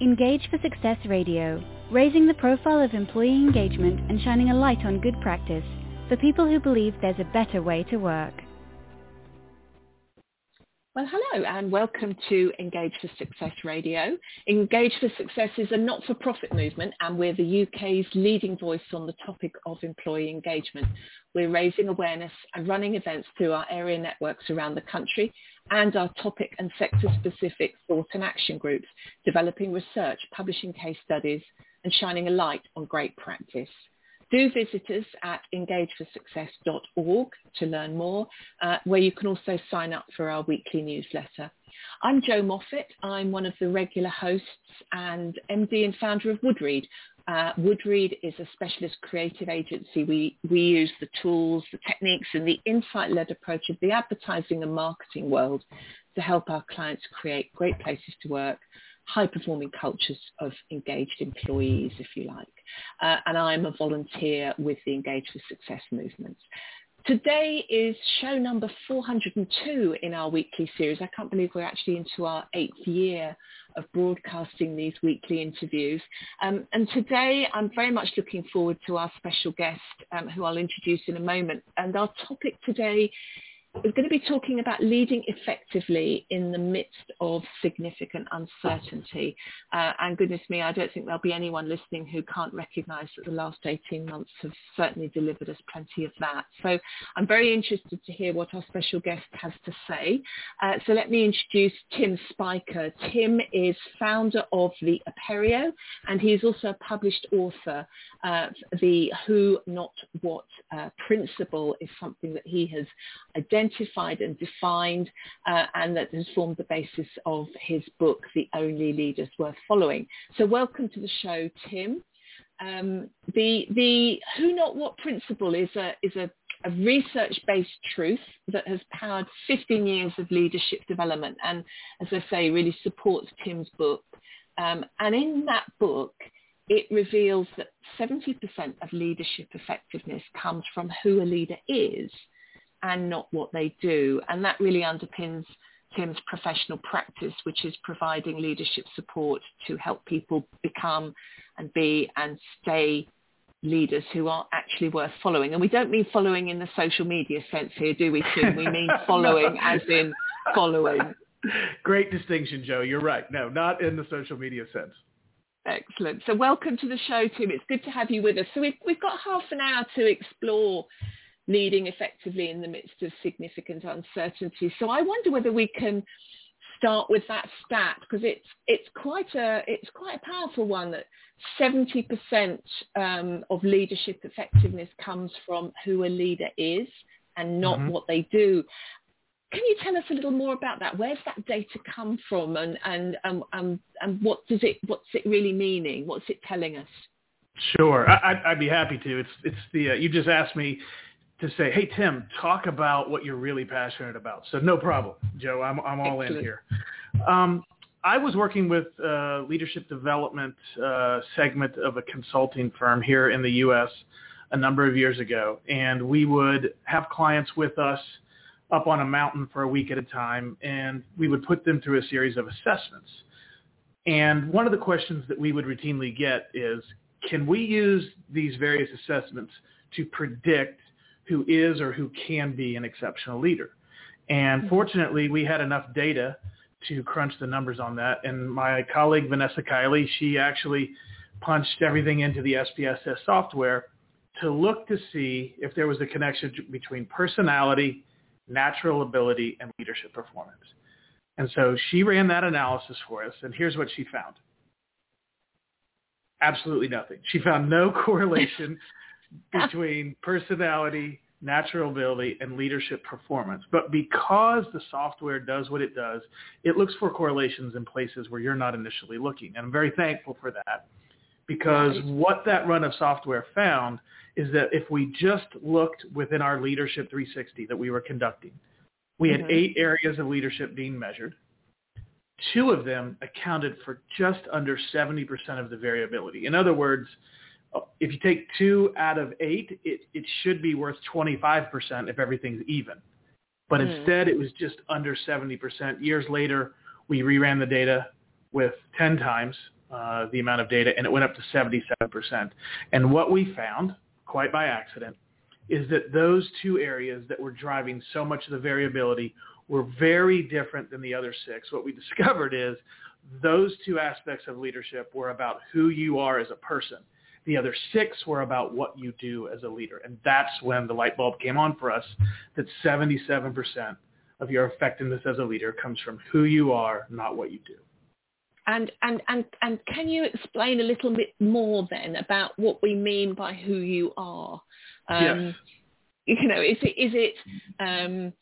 Engage 0.00 0.48
for 0.48 0.58
Success 0.62 0.96
Radio, 1.06 1.60
raising 1.90 2.28
the 2.28 2.34
profile 2.34 2.80
of 2.80 2.94
employee 2.94 3.34
engagement 3.34 3.98
and 4.08 4.22
shining 4.22 4.48
a 4.48 4.54
light 4.54 4.84
on 4.84 5.00
good 5.00 5.20
practice 5.20 5.64
for 6.08 6.16
people 6.16 6.46
who 6.46 6.60
believe 6.60 6.94
there's 7.00 7.18
a 7.18 7.32
better 7.32 7.60
way 7.62 7.82
to 7.90 7.96
work. 7.96 8.34
Well, 10.98 11.08
hello 11.12 11.44
and 11.44 11.70
welcome 11.70 12.16
to 12.28 12.52
Engage 12.58 12.92
for 13.00 13.08
Success 13.18 13.52
Radio. 13.62 14.18
Engage 14.48 14.92
for 14.98 15.08
Success 15.16 15.50
is 15.56 15.68
a 15.70 15.76
not-for-profit 15.76 16.52
movement 16.52 16.92
and 16.98 17.16
we're 17.16 17.36
the 17.36 17.62
UK's 17.62 18.06
leading 18.16 18.58
voice 18.58 18.80
on 18.92 19.06
the 19.06 19.14
topic 19.24 19.54
of 19.64 19.78
employee 19.82 20.28
engagement. 20.28 20.88
We're 21.36 21.50
raising 21.50 21.86
awareness 21.86 22.32
and 22.56 22.66
running 22.66 22.96
events 22.96 23.28
through 23.38 23.52
our 23.52 23.64
area 23.70 23.96
networks 23.96 24.50
around 24.50 24.74
the 24.74 24.80
country 24.80 25.32
and 25.70 25.94
our 25.94 26.12
topic 26.20 26.56
and 26.58 26.68
sector-specific 26.80 27.74
thought 27.86 28.08
and 28.14 28.24
action 28.24 28.58
groups, 28.58 28.88
developing 29.24 29.72
research, 29.72 30.18
publishing 30.32 30.72
case 30.72 30.98
studies, 31.04 31.42
and 31.84 31.92
shining 31.92 32.26
a 32.26 32.32
light 32.32 32.62
on 32.74 32.86
great 32.86 33.16
practice. 33.16 33.70
Do 34.30 34.50
visit 34.50 34.82
us 34.90 35.06
at 35.22 35.40
engageforsuccess.org 35.54 37.28
to 37.56 37.66
learn 37.66 37.96
more, 37.96 38.26
uh, 38.60 38.76
where 38.84 39.00
you 39.00 39.12
can 39.12 39.26
also 39.26 39.58
sign 39.70 39.92
up 39.92 40.04
for 40.16 40.28
our 40.28 40.42
weekly 40.42 40.82
newsletter. 40.82 41.50
I'm 42.02 42.20
Jo 42.20 42.42
Moffatt. 42.42 42.86
I'm 43.02 43.30
one 43.30 43.46
of 43.46 43.54
the 43.60 43.68
regular 43.68 44.10
hosts 44.10 44.46
and 44.92 45.38
MD 45.50 45.84
and 45.84 45.96
founder 45.96 46.30
of 46.30 46.40
Woodreed. 46.40 46.86
Uh, 47.26 47.52
Woodreed 47.58 48.18
is 48.22 48.34
a 48.38 48.48
specialist 48.52 48.96
creative 49.02 49.48
agency. 49.48 50.04
We, 50.04 50.38
we 50.48 50.60
use 50.60 50.92
the 51.00 51.08
tools, 51.22 51.64
the 51.72 51.78
techniques 51.86 52.28
and 52.34 52.46
the 52.46 52.60
insight-led 52.64 53.30
approach 53.30 53.68
of 53.70 53.76
the 53.80 53.92
advertising 53.92 54.62
and 54.62 54.74
marketing 54.74 55.30
world 55.30 55.62
to 56.14 56.20
help 56.20 56.50
our 56.50 56.64
clients 56.70 57.02
create 57.12 57.52
great 57.54 57.78
places 57.80 58.14
to 58.22 58.28
work, 58.28 58.58
high-performing 59.08 59.70
cultures 59.78 60.18
of 60.38 60.52
engaged 60.70 61.20
employees, 61.20 61.92
if 61.98 62.08
you 62.14 62.24
like. 62.24 62.46
Uh, 63.00 63.16
and 63.26 63.38
I'm 63.38 63.66
a 63.66 63.72
volunteer 63.72 64.54
with 64.58 64.78
the 64.84 64.94
Engage 64.94 65.24
for 65.32 65.40
Success 65.48 65.82
movement. 65.90 66.36
Today 67.06 67.64
is 67.70 67.96
show 68.20 68.36
number 68.36 68.70
402 68.86 69.96
in 70.02 70.12
our 70.12 70.28
weekly 70.28 70.70
series. 70.76 70.98
I 71.00 71.08
can't 71.16 71.30
believe 71.30 71.50
we're 71.54 71.62
actually 71.62 71.96
into 71.96 72.26
our 72.26 72.44
eighth 72.52 72.86
year 72.86 73.34
of 73.76 73.90
broadcasting 73.92 74.76
these 74.76 74.92
weekly 75.02 75.40
interviews. 75.40 76.02
Um, 76.42 76.66
and 76.74 76.86
today 76.92 77.48
I'm 77.54 77.70
very 77.74 77.90
much 77.90 78.08
looking 78.18 78.44
forward 78.52 78.76
to 78.86 78.98
our 78.98 79.10
special 79.16 79.52
guest 79.52 79.80
um, 80.12 80.28
who 80.28 80.44
I'll 80.44 80.58
introduce 80.58 81.00
in 81.06 81.16
a 81.16 81.20
moment. 81.20 81.62
And 81.78 81.96
our 81.96 82.10
topic 82.26 82.60
today 82.66 83.10
we're 83.74 83.92
going 83.92 84.04
to 84.04 84.08
be 84.08 84.22
talking 84.26 84.60
about 84.60 84.82
leading 84.82 85.22
effectively 85.26 86.26
in 86.30 86.50
the 86.50 86.58
midst 86.58 87.12
of 87.20 87.42
significant 87.62 88.26
uncertainty. 88.32 89.36
Uh, 89.72 89.92
and 90.00 90.16
goodness 90.16 90.40
me, 90.48 90.62
I 90.62 90.72
don't 90.72 90.92
think 90.92 91.06
there'll 91.06 91.20
be 91.20 91.32
anyone 91.32 91.68
listening 91.68 92.06
who 92.06 92.22
can't 92.22 92.52
recognise 92.52 93.08
that 93.16 93.26
the 93.26 93.30
last 93.30 93.58
18 93.64 94.06
months 94.06 94.30
have 94.42 94.52
certainly 94.76 95.08
delivered 95.08 95.50
us 95.50 95.56
plenty 95.70 96.04
of 96.04 96.12
that. 96.18 96.44
So 96.62 96.78
I'm 97.16 97.26
very 97.26 97.52
interested 97.52 98.02
to 98.04 98.12
hear 98.12 98.32
what 98.32 98.52
our 98.54 98.64
special 98.68 99.00
guest 99.00 99.26
has 99.32 99.52
to 99.66 99.72
say. 99.88 100.22
Uh, 100.62 100.74
so 100.86 100.92
let 100.92 101.10
me 101.10 101.24
introduce 101.24 101.72
Tim 101.96 102.18
Spiker. 102.30 102.90
Tim 103.12 103.40
is 103.52 103.76
founder 103.98 104.44
of 104.52 104.72
the 104.80 105.00
Aperio 105.08 105.72
and 106.08 106.20
he 106.20 106.32
is 106.32 106.42
also 106.42 106.70
a 106.70 106.74
published 106.74 107.26
author. 107.32 107.86
Uh, 108.24 108.48
the 108.80 109.12
Who 109.26 109.58
Not 109.66 109.92
What 110.22 110.46
uh, 110.72 110.88
principle 111.06 111.76
is 111.80 111.88
something 112.00 112.34
that 112.34 112.46
he 112.46 112.66
has 112.66 112.86
identified 113.36 113.57
identified 113.58 114.20
and 114.20 114.38
defined 114.38 115.10
uh, 115.46 115.64
and 115.74 115.96
that 115.96 116.14
has 116.14 116.26
formed 116.34 116.56
the 116.56 116.64
basis 116.64 117.08
of 117.26 117.46
his 117.60 117.82
book, 117.98 118.22
The 118.34 118.48
Only 118.54 118.92
Leaders 118.92 119.28
Worth 119.38 119.56
Following. 119.66 120.06
So 120.36 120.46
welcome 120.46 120.88
to 120.90 121.00
the 121.00 121.10
show, 121.22 121.48
Tim. 121.70 122.02
Um, 122.60 123.08
the, 123.34 123.66
the 123.74 124.18
who 124.36 124.54
not 124.54 124.76
what 124.76 124.96
principle 124.98 125.54
is 125.54 125.68
a, 125.76 125.92
is 126.02 126.14
a, 126.16 126.30
a 126.64 126.70
research-based 126.70 127.70
truth 127.94 128.18
that 128.48 128.66
has 128.66 128.80
powered 128.92 129.26
15 129.46 129.86
years 129.86 130.12
of 130.18 130.30
leadership 130.30 130.80
development 130.88 131.36
and, 131.44 131.64
as 132.00 132.08
I 132.10 132.24
say, 132.30 132.50
really 132.50 132.76
supports 132.82 133.28
Tim's 133.44 133.68
book. 133.78 134.02
Um, 134.56 134.84
and 134.98 135.14
in 135.14 135.44
that 135.46 135.66
book, 135.78 136.14
it 136.68 136.86
reveals 136.90 137.46
that 137.56 137.68
70% 137.98 138.34
of 138.82 138.92
leadership 138.92 139.48
effectiveness 139.52 140.22
comes 140.40 140.64
from 140.74 140.90
who 141.02 141.22
a 141.22 141.24
leader 141.24 141.56
is 141.68 142.10
and 142.82 143.08
not 143.08 143.28
what 143.30 143.52
they 143.52 143.74
do. 143.80 144.20
And 144.28 144.44
that 144.44 144.60
really 144.60 144.80
underpins 144.80 145.44
Tim's 145.96 146.18
professional 146.26 146.78
practice, 146.78 147.32
which 147.44 147.64
is 147.64 147.74
providing 147.82 148.40
leadership 148.40 148.84
support 148.94 149.42
to 149.66 149.76
help 149.76 150.04
people 150.04 150.46
become 150.62 151.14
and 151.56 151.72
be 151.72 152.10
and 152.16 152.38
stay 152.62 153.08
leaders 153.62 154.04
who 154.12 154.28
are 154.28 154.46
actually 154.52 154.88
worth 154.88 155.10
following. 155.22 155.52
And 155.52 155.60
we 155.60 155.68
don't 155.68 155.90
mean 155.90 156.06
following 156.12 156.48
in 156.48 156.58
the 156.58 156.68
social 156.76 157.04
media 157.04 157.40
sense 157.50 157.72
here, 157.76 157.94
do 157.94 158.12
we, 158.12 158.22
Tim? 158.34 158.54
We 158.54 158.68
mean 158.68 158.88
following 159.06 159.54
no. 159.54 159.60
as 159.62 159.80
in 159.88 160.12
following. 160.54 161.14
Great 161.82 162.10
distinction, 162.10 162.64
Jo. 162.64 162.82
You're 162.82 163.00
right. 163.00 163.30
No, 163.30 163.48
not 163.48 163.82
in 163.82 163.96
the 163.96 164.06
social 164.10 164.36
media 164.36 164.64
sense. 164.72 164.92
Excellent. 165.66 166.22
So 166.26 166.34
welcome 166.34 166.76
to 166.78 166.88
the 166.88 166.98
show, 167.08 167.28
Tim. 167.36 167.50
It's 167.50 167.64
good 167.68 167.82
to 167.84 167.90
have 167.90 168.10
you 168.10 168.22
with 168.22 168.38
us. 168.38 168.46
So 168.54 168.60
we've, 168.60 168.74
we've 168.86 169.00
got 169.00 169.18
half 169.24 169.42
an 169.50 169.60
hour 169.60 169.84
to 169.96 170.06
explore 170.06 170.86
leading 171.48 171.86
effectively 171.86 172.50
in 172.50 172.60
the 172.60 172.68
midst 172.68 173.02
of 173.02 173.10
significant 173.22 173.82
uncertainty. 173.84 174.72
So 174.78 174.90
I 174.90 175.02
wonder 175.02 175.30
whether 175.30 175.50
we 175.50 175.66
can 175.68 176.04
start 176.76 177.10
with 177.10 177.24
that 177.26 177.48
stat 177.66 177.96
because 178.00 178.24
it's 178.24 178.46
it's 178.66 178.88
quite 178.94 179.34
a 179.34 179.62
it's 179.66 179.90
quite 179.94 180.20
a 180.22 180.30
powerful 180.30 180.66
one 180.66 180.92
that 180.92 181.06
70% 181.60 182.58
um, 182.96 183.44
of 183.50 183.62
leadership 183.62 184.20
effectiveness 184.24 184.88
comes 185.04 185.30
from 185.46 185.72
who 185.84 186.04
a 186.04 186.06
leader 186.06 186.48
is 186.56 186.86
and 187.36 187.60
not 187.60 187.78
mm-hmm. 187.78 187.90
what 187.90 188.06
they 188.08 188.28
do. 188.32 188.64
Can 189.52 189.62
you 189.64 189.76
tell 189.82 189.96
us 189.96 190.04
a 190.10 190.14
little 190.14 190.32
more 190.32 190.52
about 190.52 190.80
that? 190.80 190.98
Where's 190.98 191.18
that 191.24 191.44
data 191.46 191.78
come 191.94 192.18
from, 192.28 192.56
and 192.56 192.78
and 192.84 193.16
um, 193.24 193.44
um, 193.52 193.80
and 194.02 194.20
what 194.20 194.46
does 194.46 194.60
it 194.62 194.78
what's 194.86 195.08
it 195.14 195.22
really 195.24 195.52
meaning? 195.52 196.06
What's 196.06 196.28
it 196.28 196.40
telling 196.42 196.76
us? 196.76 196.88
Sure, 197.76 198.08
I, 198.08 198.50
would 198.50 198.58
be 198.58 198.68
happy 198.68 198.98
to. 198.98 199.20
It's 199.20 199.28
it's 199.44 199.56
the 199.72 199.90
uh, 199.90 199.94
you 199.94 200.10
just 200.10 200.28
asked 200.28 200.54
me 200.54 200.78
to 201.40 201.48
say, 201.56 201.70
hey 201.70 201.88
Tim, 201.96 202.26
talk 202.40 202.66
about 202.66 203.10
what 203.10 203.24
you're 203.24 203.36
really 203.36 203.64
passionate 203.64 204.16
about. 204.16 204.42
So 204.50 204.58
no 204.58 204.76
problem, 204.76 205.14
Jo. 205.38 205.62
I'm 205.62 205.80
I'm 205.80 206.00
all 206.00 206.20
Excellent. 206.22 206.38
in 206.38 206.42
here. 206.42 206.62
Um, 207.26 207.64
I 208.04 208.16
was 208.16 208.36
working 208.36 208.68
with 208.68 208.86
a 209.04 209.44
leadership 209.48 209.88
development 209.88 210.54
uh, 210.82 211.20
segment 211.36 211.76
of 211.76 211.96
a 211.96 212.02
consulting 212.02 212.72
firm 212.78 213.02
here 213.02 213.30
in 213.30 213.42
the 213.42 213.50
U.S. 213.50 213.90
a 214.52 214.56
number 214.56 214.86
of 214.86 214.96
years 214.96 215.18
ago, 215.18 215.58
and 215.68 216.02
we 216.02 216.24
would 216.24 216.74
have 216.84 217.08
clients 217.10 217.50
with 217.56 217.78
us 217.78 218.00
up 218.70 218.86
on 218.86 219.00
a 219.00 219.04
mountain 219.04 219.48
for 219.52 219.62
a 219.62 219.68
week 219.68 219.90
at 219.90 219.98
a 219.98 220.02
time, 220.02 220.56
and 220.62 221.02
we 221.16 221.28
would 221.28 221.42
put 221.42 221.64
them 221.64 221.80
through 221.80 221.98
a 221.98 222.02
series 222.04 222.36
of 222.36 222.46
assessments. 222.46 223.08
And 224.06 224.50
one 224.52 224.66
of 224.66 224.72
the 224.72 224.78
questions 224.78 225.24
that 225.28 225.38
we 225.38 225.52
would 225.52 225.64
routinely 225.64 226.16
get 226.16 226.48
is, 226.54 226.82
can 227.28 227.46
we 227.46 227.60
use 227.60 228.04
these 228.30 228.56
various 228.56 228.88
assessments 229.00 229.52
to 229.96 230.04
predict 230.06 230.80
who 231.28 231.44
is 231.46 231.80
or 231.80 231.92
who 231.92 232.10
can 232.26 232.54
be 232.56 232.76
an 232.76 232.84
exceptional 232.84 233.40
leader. 233.40 233.70
And 234.28 234.62
mm-hmm. 234.62 234.68
fortunately, 234.68 235.28
we 235.28 235.44
had 235.44 235.60
enough 235.60 235.86
data 235.94 236.36
to 236.88 237.02
crunch 237.02 237.32
the 237.40 237.46
numbers 237.46 237.80
on 237.80 237.96
that. 237.96 238.18
And 238.24 238.50
my 238.50 238.86
colleague, 238.92 239.28
Vanessa 239.28 239.62
Kiley, 239.62 240.06
she 240.18 240.38
actually 240.38 240.90
punched 241.40 241.82
everything 241.82 242.20
into 242.20 242.42
the 242.42 242.54
SPSS 242.54 243.16
software 243.24 243.86
to 244.40 244.50
look 244.50 244.86
to 244.88 244.98
see 245.12 245.54
if 245.58 245.74
there 245.74 245.86
was 245.86 246.00
a 246.00 246.06
connection 246.06 246.52
between 246.70 247.06
personality, 247.06 248.04
natural 248.48 249.02
ability, 249.02 249.56
and 249.60 249.70
leadership 249.78 250.12
performance. 250.12 250.58
And 251.38 251.50
so 251.54 251.76
she 251.90 252.02
ran 252.02 252.28
that 252.28 252.44
analysis 252.44 252.96
for 253.08 253.24
us, 253.24 253.34
and 253.42 253.54
here's 253.54 253.76
what 253.76 253.88
she 253.96 254.04
found. 254.12 254.34
Absolutely 256.40 256.88
nothing. 256.88 257.18
She 257.24 257.40
found 257.40 257.68
no 257.68 257.90
correlation 258.04 258.78
between 259.52 260.16
personality, 260.22 261.20
natural 261.40 261.90
ability, 261.90 262.36
and 262.40 262.56
leadership 262.56 263.02
performance. 263.04 263.62
But 263.70 263.90
because 263.90 264.64
the 264.72 264.80
software 264.90 265.38
does 265.38 265.70
what 265.70 265.80
it 265.80 265.94
does, 265.94 266.22
it 266.64 266.76
looks 266.76 266.94
for 266.98 267.10
correlations 267.10 267.74
in 267.76 267.84
places 267.84 268.30
where 268.30 268.40
you're 268.40 268.54
not 268.54 268.74
initially 268.74 269.18
looking. 269.18 269.52
And 269.56 269.66
I'm 269.66 269.72
very 269.72 269.92
thankful 269.96 270.36
for 270.40 270.50
that 270.50 270.86
because 271.46 271.96
right. 271.96 272.04
what 272.04 272.44
that 272.44 272.68
run 272.68 272.84
of 272.84 272.92
software 272.98 273.46
found 273.54 273.98
is 274.36 274.52
that 274.52 274.68
if 274.70 274.88
we 274.90 275.12
just 275.18 275.46
looked 275.62 276.04
within 276.14 276.40
our 276.40 276.60
Leadership 276.60 277.10
360 277.10 277.66
that 277.66 277.76
we 277.76 277.90
were 277.90 278.00
conducting, 278.00 278.52
we 279.18 279.30
had 279.30 279.40
mm-hmm. 279.40 279.50
eight 279.50 279.74
areas 279.76 280.18
of 280.18 280.26
leadership 280.26 280.76
being 280.76 280.96
measured. 280.96 281.34
Two 282.54 282.70
of 282.70 282.84
them 282.84 283.16
accounted 283.20 283.76
for 283.84 284.00
just 284.16 284.40
under 284.52 284.78
70% 284.94 285.26
of 285.58 285.70
the 285.70 285.76
variability. 285.76 286.46
In 286.46 286.54
other 286.54 286.72
words, 286.72 287.08
if 288.00 288.12
you 288.12 288.18
take 288.18 288.46
two 288.56 288.92
out 288.96 289.18
of 289.18 289.34
eight, 289.40 289.78
it, 289.84 290.00
it 290.14 290.24
should 290.42 290.62
be 290.62 290.74
worth 290.74 290.96
25% 291.12 292.08
if 292.08 292.18
everything's 292.18 292.62
even. 292.66 292.94
But 293.68 293.80
mm. 293.80 293.96
instead, 293.96 294.28
it 294.28 294.38
was 294.38 294.50
just 294.58 294.76
under 294.88 295.16
70%. 295.26 295.58
Years 296.00 296.24
later, 296.28 296.72
we 297.08 297.20
reran 297.20 297.58
the 297.58 297.66
data 297.66 298.06
with 298.52 298.72
10 298.96 299.18
times 299.18 299.54
uh, 299.90 300.26
the 300.32 300.40
amount 300.40 300.60
of 300.60 300.68
data, 300.68 300.92
and 300.96 301.06
it 301.06 301.10
went 301.10 301.24
up 301.24 301.34
to 301.34 301.42
77%. 301.52 302.50
And 302.92 303.10
what 303.10 303.30
we 303.30 303.54
found, 303.54 303.94
quite 304.26 304.52
by 304.52 304.66
accident, 304.66 305.16
is 305.68 305.88
that 305.90 306.12
those 306.12 306.48
two 306.62 306.78
areas 306.78 307.22
that 307.28 307.38
were 307.38 307.50
driving 307.50 308.02
so 308.12 308.24
much 308.24 308.44
of 308.46 308.52
the 308.52 308.58
variability 308.58 309.34
were 309.68 309.86
very 309.98 310.42
different 310.42 310.90
than 310.90 311.00
the 311.02 311.12
other 311.12 311.34
six. 311.46 311.72
What 311.72 311.84
we 311.84 311.92
discovered 312.18 312.54
is 312.54 312.76
those 313.42 313.74
two 313.84 313.98
aspects 313.98 314.46
of 314.48 314.58
leadership 314.58 315.10
were 315.14 315.30
about 315.30 315.60
who 315.72 315.90
you 315.90 316.18
are 316.18 316.38
as 316.38 316.50
a 316.50 316.56
person. 316.56 316.98
The 317.48 317.56
other 317.56 317.74
six 317.94 318.26
were 318.26 318.42
about 318.42 318.74
what 318.74 318.98
you 318.98 319.14
do 319.18 319.48
as 319.48 319.62
a 319.62 319.68
leader. 319.68 320.02
And 320.04 320.18
that's 320.22 320.52
when 320.60 320.86
the 320.86 320.92
light 320.92 321.16
bulb 321.16 321.40
came 321.40 321.56
on 321.56 321.76
for 321.76 321.90
us 321.90 322.04
that 322.56 322.66
77% 322.84 323.96
of 324.40 324.50
your 324.50 324.66
effectiveness 324.66 325.22
as 325.24 325.38
a 325.38 325.42
leader 325.42 325.72
comes 325.72 325.98
from 326.04 326.18
who 326.30 326.44
you 326.44 326.72
are, 326.72 327.06
not 327.08 327.38
what 327.38 327.50
you 327.50 327.58
do. 327.66 327.76
And, 328.66 328.92
and, 329.00 329.22
and, 329.28 329.46
and 329.62 329.78
can 329.86 330.10
you 330.10 330.24
explain 330.24 330.80
a 330.80 330.82
little 330.82 331.16
bit 331.16 331.34
more 331.40 331.88
then 331.90 332.16
about 332.16 332.50
what 332.58 332.82
we 332.82 332.94
mean 332.94 333.32
by 333.32 333.54
who 333.54 333.76
you 333.76 334.12
are? 334.18 334.60
Um, 335.08 335.54
yes. 336.26 336.38
You 336.42 336.48
know, 336.48 336.60
is 336.60 336.76
it, 336.82 336.98
is 336.98 337.12
it 337.14 337.34
um, 337.80 338.34